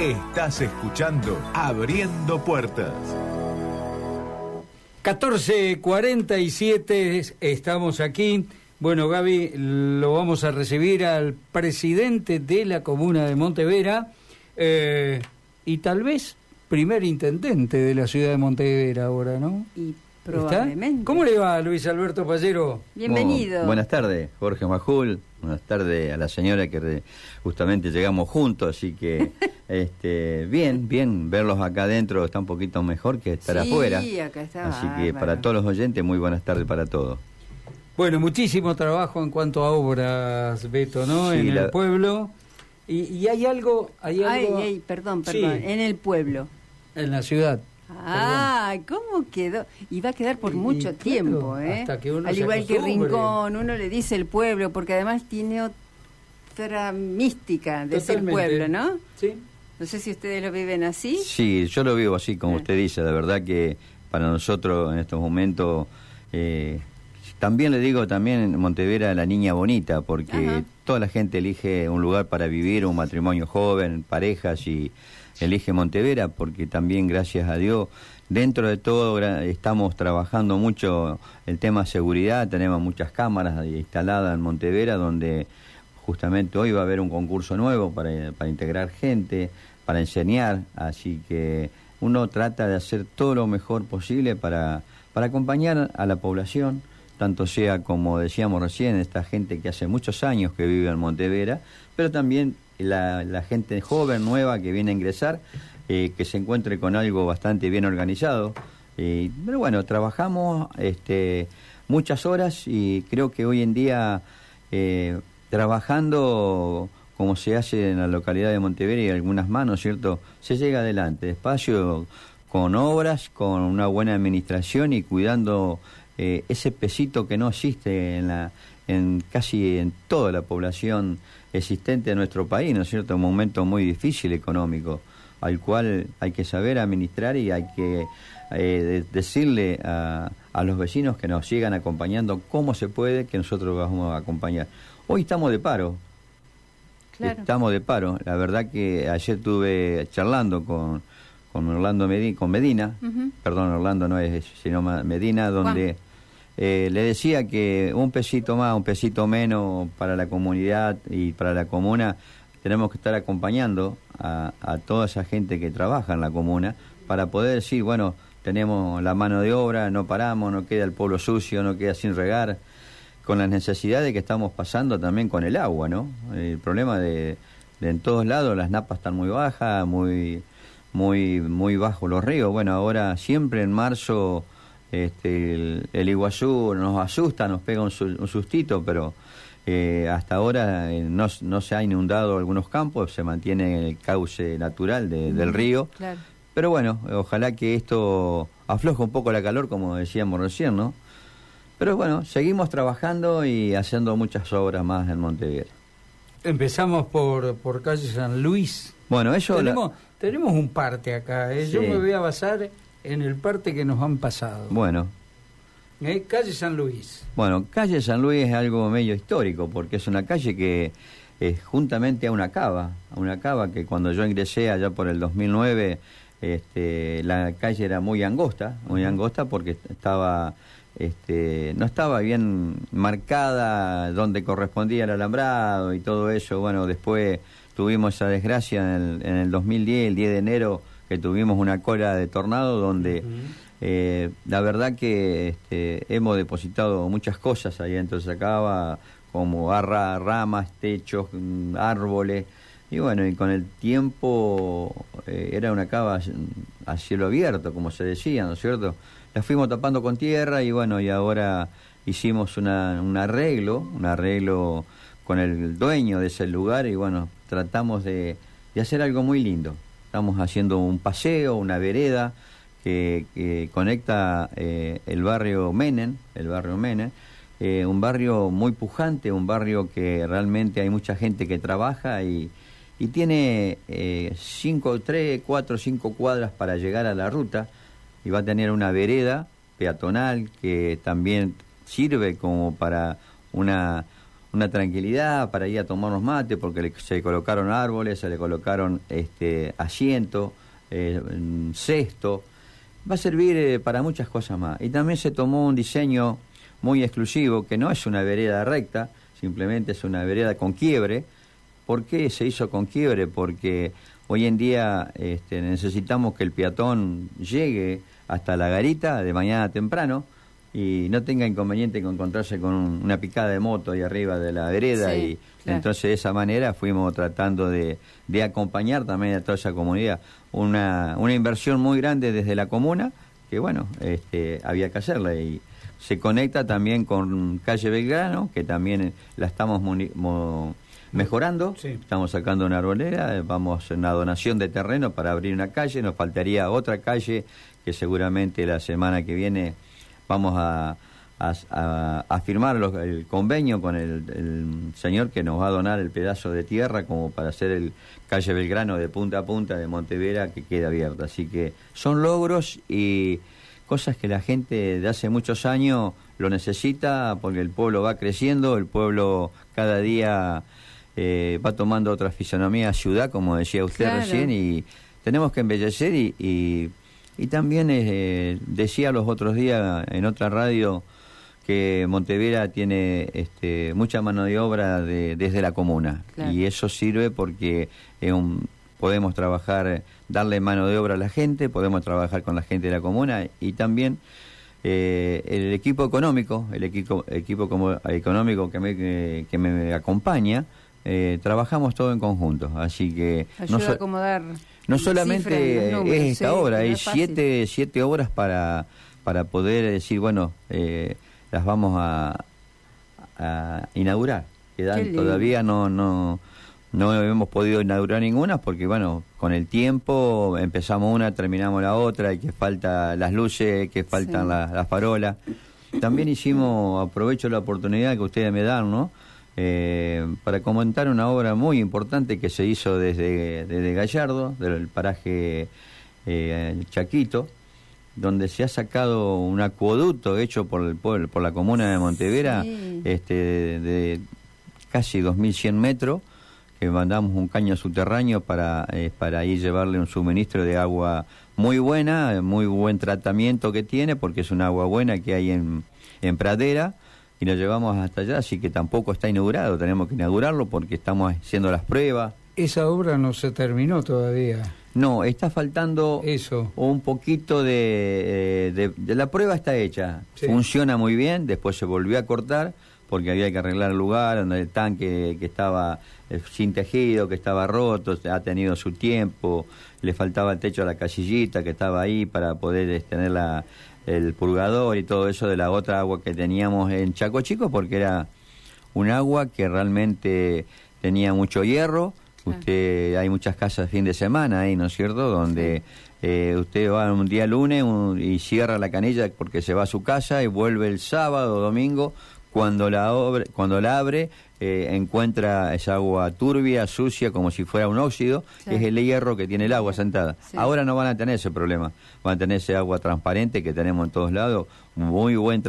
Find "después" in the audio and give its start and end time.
236.86-237.38, 471.48-471.76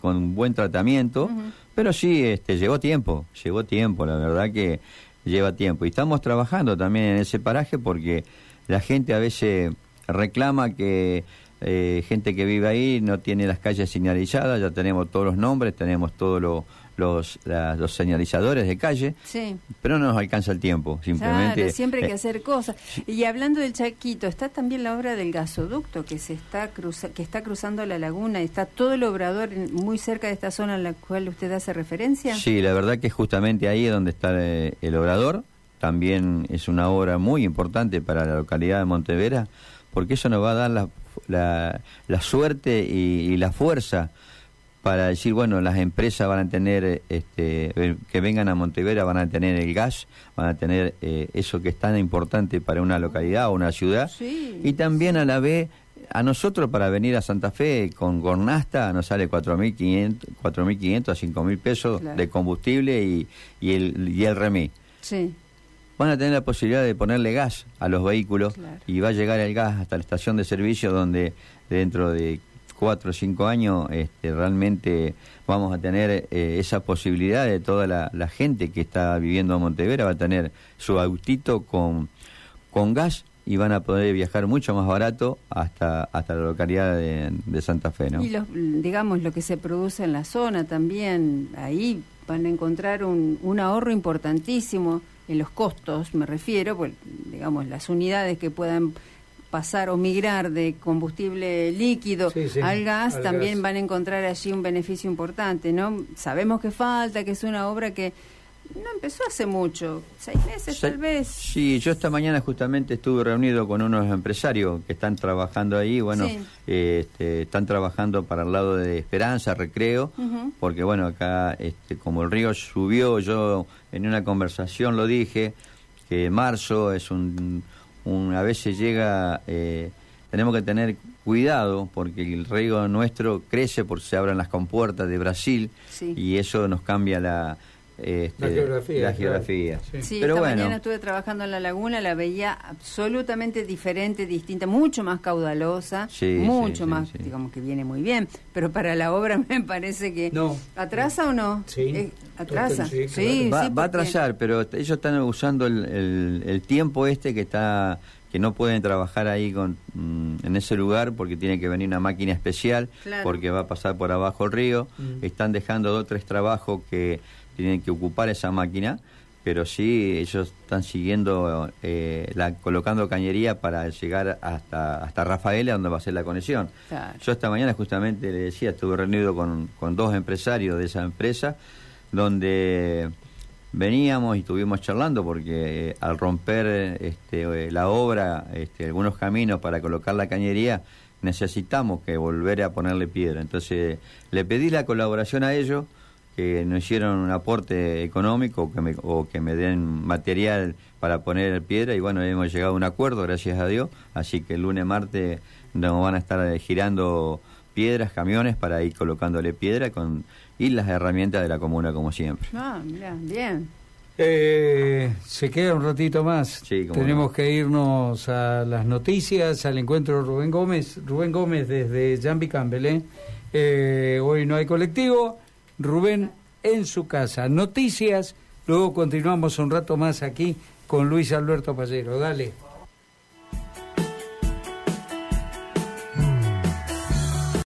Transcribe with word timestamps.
con 0.00 0.34
buen 0.34 0.54
tratamiento, 0.54 1.30
pero 1.74 1.92
sí, 1.92 2.24
este, 2.24 2.58
llevó 2.58 2.78
tiempo, 2.78 3.24
llevó 3.42 3.64
tiempo, 3.64 4.04
la 4.04 4.16
verdad 4.16 4.52
que 4.52 4.80
lleva 5.24 5.56
tiempo. 5.56 5.86
Y 5.86 5.88
estamos 5.88 6.20
trabajando 6.20 6.76
también 6.76 7.06
en 7.06 7.16
ese 7.18 7.40
paraje 7.40 7.78
porque 7.78 8.24
la 8.66 8.80
gente 8.80 9.14
a 9.14 9.18
veces 9.18 9.72
reclama 10.06 10.74
que 10.74 11.24
eh, 11.60 12.04
gente 12.06 12.34
que 12.34 12.44
vive 12.44 12.68
ahí 12.68 13.00
no 13.02 13.18
tiene 13.18 13.46
las 13.46 13.58
calles 13.58 13.90
señalizadas, 13.90 14.60
ya 14.60 14.70
tenemos 14.70 15.10
todos 15.10 15.26
los 15.26 15.36
nombres, 15.36 15.74
tenemos 15.74 16.12
todos 16.12 16.40
los 16.40 16.64
los, 16.98 17.38
los 17.44 17.94
señalizadores 17.94 18.66
de 18.66 18.76
calle, 18.76 19.14
sí. 19.24 19.56
pero 19.80 19.98
no 19.98 20.08
nos 20.08 20.16
alcanza 20.16 20.52
el 20.52 20.60
tiempo, 20.60 21.00
simplemente. 21.02 21.70
siempre 21.70 22.00
hay 22.00 22.06
que 22.06 22.12
eh, 22.12 22.16
hacer 22.16 22.42
cosas. 22.42 22.76
Y 23.06 23.24
hablando 23.24 23.60
del 23.60 23.72
Chaquito, 23.72 24.26
está 24.26 24.48
también 24.48 24.82
la 24.82 24.96
obra 24.96 25.16
del 25.16 25.32
gasoducto 25.32 26.04
que 26.04 26.18
se 26.18 26.34
está 26.34 26.68
cruza, 26.68 27.10
que 27.10 27.22
está 27.22 27.42
cruzando 27.42 27.86
la 27.86 27.98
laguna, 27.98 28.40
está 28.40 28.66
todo 28.66 28.92
el 28.92 29.04
obrador 29.04 29.50
muy 29.72 29.96
cerca 29.98 30.26
de 30.26 30.32
esta 30.32 30.50
zona 30.50 30.74
en 30.74 30.82
la 30.82 30.92
cual 30.92 31.28
usted 31.28 31.50
hace 31.52 31.72
referencia. 31.72 32.34
Sí, 32.34 32.60
la 32.60 32.72
verdad 32.72 32.98
que 32.98 33.10
justamente 33.10 33.68
ahí 33.68 33.86
es 33.86 33.92
donde 33.92 34.10
está 34.10 34.32
eh, 34.34 34.74
el, 34.82 34.96
obrador, 34.96 35.44
también 35.78 36.46
es 36.50 36.66
una 36.66 36.90
obra 36.90 37.18
muy 37.18 37.44
importante 37.44 38.00
para 38.00 38.24
la 38.24 38.34
localidad 38.34 38.80
de 38.80 38.84
Montevera, 38.84 39.46
porque 39.94 40.14
eso 40.14 40.28
nos 40.28 40.42
va 40.42 40.50
a 40.50 40.54
dar 40.54 40.70
la, 40.70 40.88
la, 41.26 41.80
la 42.06 42.20
suerte 42.20 42.84
y 42.84 43.36
la 43.36 43.52
fuerza 43.52 44.10
para 44.82 45.08
decir, 45.08 45.34
bueno, 45.34 45.60
las 45.60 45.76
empresas 45.76 46.28
van 46.28 46.38
a 46.38 46.48
tener, 46.48 47.02
este, 47.08 47.96
que 48.10 48.20
vengan 48.20 48.48
a 48.48 48.54
Montevera 48.54 49.04
van 49.04 49.18
a 49.18 49.28
tener 49.28 49.56
el 49.56 49.74
gas, 49.74 50.06
van 50.36 50.46
a 50.46 50.54
tener 50.54 50.94
eh, 51.02 51.28
eso 51.34 51.60
que 51.60 51.70
es 51.70 51.78
tan 51.78 51.98
importante 51.98 52.60
para 52.60 52.80
una 52.80 52.98
localidad 52.98 53.48
o 53.48 53.52
una 53.52 53.70
ciudad. 53.72 54.10
y 54.18 54.72
también 54.74 55.16
a 55.16 55.24
la 55.24 55.40
vez, 55.40 55.68
a 56.10 56.22
nosotros 56.22 56.70
para 56.70 56.88
venir 56.88 57.16
a 57.16 57.22
Santa 57.22 57.50
Fe 57.50 57.90
con 57.94 58.22
Gornasta 58.22 58.92
nos 58.94 59.06
sale 59.06 59.28
4.500 59.28 60.16
4.500 60.42 61.08
a 61.08 61.14
5.000 61.14 61.58
pesos 61.58 62.02
de 62.16 62.28
combustible 62.30 63.02
y, 63.02 63.26
y, 63.60 63.72
el, 63.72 64.08
y 64.08 64.24
el 64.24 64.36
remis. 64.36 64.70
Sí. 65.02 65.34
Van 65.98 66.10
a 66.10 66.16
tener 66.16 66.32
la 66.32 66.42
posibilidad 66.42 66.84
de 66.84 66.94
ponerle 66.94 67.32
gas 67.32 67.66
a 67.80 67.88
los 67.88 68.04
vehículos 68.04 68.54
y 68.86 69.00
va 69.00 69.08
a 69.08 69.12
llegar 69.12 69.40
el 69.40 69.52
gas 69.52 69.80
hasta 69.80 69.96
la 69.96 70.00
estación 70.00 70.36
de 70.36 70.44
servicio 70.44 70.92
donde 70.92 71.32
dentro 71.68 72.12
de 72.12 72.40
cuatro 72.78 73.10
o 73.10 73.12
cinco 73.12 73.46
años 73.46 73.88
este, 73.90 74.32
realmente 74.32 75.14
vamos 75.46 75.74
a 75.74 75.78
tener 75.78 76.28
eh, 76.30 76.56
esa 76.60 76.80
posibilidad 76.80 77.44
de 77.44 77.58
toda 77.58 77.86
la, 77.86 78.28
gente 78.28 78.70
que 78.70 78.80
está 78.80 79.18
viviendo 79.18 79.56
en 79.56 79.60
Montevera 79.60 80.04
va 80.04 80.12
a 80.12 80.14
tener 80.14 80.52
su 80.76 81.00
autito 81.00 81.62
con, 81.62 82.08
con 82.70 82.94
gas 82.94 83.24
y 83.44 83.56
van 83.56 83.72
a 83.72 83.80
poder 83.80 84.14
viajar 84.14 84.46
mucho 84.46 84.74
más 84.74 84.86
barato 84.86 85.38
hasta 85.50 86.04
hasta 86.04 86.34
la 86.34 86.42
localidad 86.42 86.96
de, 86.96 87.62
Santa 87.62 87.90
Fe, 87.90 88.10
¿no? 88.10 88.22
Y 88.22 88.36
digamos 88.82 89.22
lo 89.22 89.32
que 89.32 89.42
se 89.42 89.56
produce 89.56 90.04
en 90.04 90.12
la 90.12 90.24
zona 90.24 90.64
también, 90.64 91.48
ahí 91.56 92.02
van 92.28 92.46
a 92.46 92.50
encontrar 92.50 93.02
un, 93.04 93.38
un 93.42 93.58
ahorro 93.58 93.90
importantísimo 93.90 95.00
en 95.28 95.38
los 95.38 95.50
costos, 95.50 96.14
me 96.14 96.26
refiero, 96.26 96.76
pues 96.76 96.92
digamos 97.30 97.66
las 97.66 97.88
unidades 97.88 98.38
que 98.38 98.50
puedan 98.50 98.94
pasar 99.50 99.88
o 99.88 99.96
migrar 99.96 100.50
de 100.50 100.74
combustible 100.78 101.72
líquido 101.72 102.32
al 102.62 102.84
gas, 102.84 103.22
también 103.22 103.62
van 103.62 103.76
a 103.76 103.78
encontrar 103.78 104.24
allí 104.24 104.52
un 104.52 104.62
beneficio 104.62 105.10
importante, 105.10 105.72
¿no? 105.72 106.04
Sabemos 106.16 106.60
que 106.60 106.70
falta, 106.70 107.24
que 107.24 107.30
es 107.30 107.44
una 107.44 107.68
obra 107.68 107.92
que 107.92 108.12
no 108.74 108.90
empezó 108.94 109.22
hace 109.26 109.46
mucho, 109.46 110.02
seis 110.18 110.38
meses 110.46 110.80
tal 110.80 110.98
vez. 110.98 111.28
Sí, 111.28 111.78
yo 111.78 111.92
esta 111.92 112.10
mañana 112.10 112.40
justamente 112.40 112.94
estuve 112.94 113.24
reunido 113.24 113.66
con 113.66 113.82
unos 113.82 114.10
empresarios 114.10 114.80
que 114.86 114.92
están 114.92 115.16
trabajando 115.16 115.78
ahí, 115.78 116.00
bueno, 116.00 116.26
este, 116.66 117.42
están 117.42 117.66
trabajando 117.66 118.24
para 118.24 118.42
el 118.42 118.52
lado 118.52 118.76
de 118.76 118.98
Esperanza, 118.98 119.54
Recreo, 119.54 120.12
porque 120.60 120.84
bueno, 120.84 121.06
acá 121.06 121.54
este, 121.54 121.96
como 121.96 122.22
el 122.22 122.30
río 122.30 122.52
subió, 122.54 123.18
yo 123.18 123.66
en 123.92 124.06
una 124.06 124.24
conversación 124.24 124.96
lo 124.96 125.06
dije, 125.06 125.54
que 126.08 126.30
marzo 126.30 126.92
es 126.92 127.10
un, 127.10 127.62
a 128.34 128.42
veces 128.42 128.78
llega, 128.78 129.40
eh, 129.46 129.90
tenemos 130.30 130.54
que 130.54 130.62
tener 130.62 130.96
cuidado 131.24 131.88
porque 131.92 132.22
el 132.22 132.46
río 132.46 132.88
nuestro 132.88 133.42
crece 133.50 133.84
porque 133.84 134.04
se 134.04 134.16
abran 134.16 134.38
las 134.38 134.48
compuertas 134.48 135.08
de 135.08 135.18
Brasil 135.18 135.70
y 136.00 136.36
eso 136.36 136.68
nos 136.68 136.80
cambia 136.80 137.20
la 137.20 137.58
este, 138.00 139.00
la 139.00 139.12
geografía. 139.12 139.80
Sí, 140.00 140.18
Pero 140.20 140.36
esta 140.36 140.48
mañana 140.48 140.76
estuve 140.76 140.98
trabajando 140.98 141.44
en 141.44 141.50
la 141.50 141.58
laguna, 141.58 142.00
la 142.00 142.14
veía 142.14 142.52
absolutamente 142.52 143.64
diferente, 143.64 144.24
distinta, 144.26 144.66
mucho 144.66 145.02
más 145.02 145.20
caudalosa, 145.20 146.08
mucho 146.38 146.86
más, 146.86 147.12
digamos 147.12 147.52
que 147.52 147.60
viene 147.60 147.84
muy 147.84 148.02
bien, 148.02 148.28
pero 148.52 148.70
para 148.70 148.94
la 148.94 149.12
obra 149.12 149.38
me 149.48 149.62
parece 149.62 150.14
que... 150.14 150.30
No. 150.32 150.56
¿Atrasa 150.76 151.28
o 151.28 151.32
no? 151.32 151.64
Sí. 151.66 151.82
Eh, 151.82 152.10
¿Atrasa? 152.36 152.86
Sí, 152.86 153.50
va, 153.52 153.68
va, 153.68 153.82
a 153.82 153.86
atrasar, 153.86 154.36
pero 154.36 154.60
ellos 154.60 154.90
están 154.90 155.20
usando 155.22 155.66
el, 155.66 156.44
el, 156.46 156.62
tiempo 156.62 157.08
este 157.08 157.34
que 157.34 157.40
está 157.40 157.98
que 158.30 158.38
no 158.38 158.52
pueden 158.52 158.82
trabajar 158.82 159.26
ahí 159.26 159.52
con, 159.52 159.78
mm, 159.94 160.46
en 160.46 160.56
ese 160.56 160.76
lugar 160.76 161.12
porque 161.12 161.36
tiene 161.36 161.58
que 161.58 161.68
venir 161.68 161.88
una 161.88 162.00
máquina 162.00 162.32
especial, 162.32 162.88
porque 163.22 163.50
va 163.50 163.60
a 163.60 163.66
pasar 163.66 163.96
por 163.96 164.12
abajo 164.12 164.44
el 164.44 164.52
río. 164.52 164.88
Mm. 164.98 165.24
Están 165.24 165.52
dejando 165.52 165.90
dos 165.90 166.02
o 166.02 166.06
tres 166.06 166.24
trabajos 166.26 166.82
que 166.90 167.20
tienen 167.58 167.82
que 167.82 167.90
ocupar 167.90 168.28
esa 168.28 168.52
máquina, 168.52 169.00
pero 169.42 169.66
sí 169.66 170.16
ellos 170.16 170.52
están 170.62 170.84
siguiendo, 170.84 171.72
eh, 171.82 172.30
la, 172.34 172.54
colocando 172.54 173.08
cañería 173.08 173.60
para 173.60 173.88
llegar 173.88 174.38
hasta, 174.42 175.02
hasta 175.02 175.24
Rafaela, 175.24 175.72
donde 175.72 175.88
va 175.88 175.96
a 175.96 176.00
ser 176.00 176.14
la 176.14 176.22
conexión. 176.22 176.68
Yo 177.20 177.32
esta 177.32 177.50
mañana 177.50 177.74
justamente 177.74 178.30
le 178.30 178.38
decía, 178.38 178.70
estuve 178.70 178.96
reunido 178.96 179.34
con, 179.34 179.68
con 179.80 179.96
dos 179.96 180.14
empresarios 180.14 180.78
de 180.78 180.84
esa 180.84 181.02
empresa, 181.02 181.56
donde 182.12 183.10
veníamos 183.72 184.36
y 184.36 184.40
estuvimos 184.40 184.82
charlando 184.82 185.24
porque 185.24 185.90
eh, 185.90 185.96
al 186.00 186.16
romper 186.16 186.96
este, 187.00 187.42
eh, 187.42 187.72
la 187.72 187.88
obra, 187.88 188.46
este, 188.54 188.86
algunos 188.86 189.18
caminos 189.18 189.58
para 189.58 189.80
colocar 189.80 190.14
la 190.14 190.28
cañería, 190.28 190.82
necesitamos 191.22 192.02
que 192.06 192.16
volver 192.16 192.62
a 192.62 192.70
ponerle 192.70 193.08
piedra. 193.08 193.40
Entonces 193.40 193.98
le 194.30 194.44
pedí 194.44 194.70
la 194.70 194.86
colaboración 194.86 195.42
a 195.42 195.54
ellos 195.54 195.86
que 196.38 196.64
nos 196.64 196.84
hicieron 196.84 197.16
un 197.18 197.32
aporte 197.32 198.04
económico 198.04 198.62
o 198.62 198.72
que, 198.72 198.80
me, 198.80 198.94
o 199.02 199.26
que 199.28 199.40
me 199.40 199.56
den 199.56 200.06
material 200.06 200.76
para 201.00 201.24
poner 201.24 201.60
piedra 201.62 201.96
y 201.96 201.98
bueno, 201.98 202.22
hemos 202.22 202.52
llegado 202.52 202.74
a 202.74 202.76
un 202.76 202.84
acuerdo, 202.84 203.22
gracias 203.22 203.58
a 203.58 203.66
Dios, 203.66 203.90
así 204.14 204.42
que 204.42 204.54
el 204.54 204.62
lunes, 204.62 204.86
martes 204.86 205.40
nos 205.74 206.00
van 206.00 206.14
a 206.14 206.18
estar 206.18 206.56
girando 206.60 207.40
piedras, 207.74 208.12
camiones 208.12 208.54
para 208.54 208.84
ir 208.84 208.94
colocándole 208.94 209.52
piedra 209.52 209.90
con 209.90 210.22
y 210.60 210.68
las 210.68 210.86
herramientas 210.86 211.42
de 211.42 211.48
la 211.48 211.58
comuna 211.58 211.92
como 211.92 212.12
siempre. 212.12 212.48
Ah, 212.54 212.80
mira, 212.84 213.16
bien. 213.18 213.68
Eh, 214.16 215.12
se 215.26 215.50
queda 215.50 215.74
un 215.74 215.82
ratito 215.82 216.22
más. 216.22 216.62
Tenemos 216.68 217.32
que 217.32 217.50
irnos 217.50 218.28
a 218.28 218.64
las 218.64 218.86
noticias, 218.86 219.66
al 219.66 219.76
encuentro 219.76 220.18
de 220.18 220.22
Rubén 220.22 220.52
Gómez. 220.52 221.00
Rubén 221.04 221.32
Gómez 221.32 221.66
desde 221.66 222.16
Jambi 222.22 222.46
Campbell. 222.46 222.86
¿eh? 222.86 223.02
Eh, 223.52 224.20
hoy 224.22 224.46
no 224.46 224.54
hay 224.54 224.66
colectivo. 224.66 225.40
Rubén 225.78 226.30
en 226.62 226.86
su 226.86 227.06
casa. 227.06 227.48
Noticias, 227.48 228.34
luego 228.66 228.94
continuamos 228.94 229.58
un 229.58 229.70
rato 229.70 229.96
más 229.96 230.22
aquí 230.22 230.56
con 230.86 231.08
Luis 231.08 231.32
Alberto 231.32 231.74
Pallero. 231.76 232.18
Dale. 232.18 232.67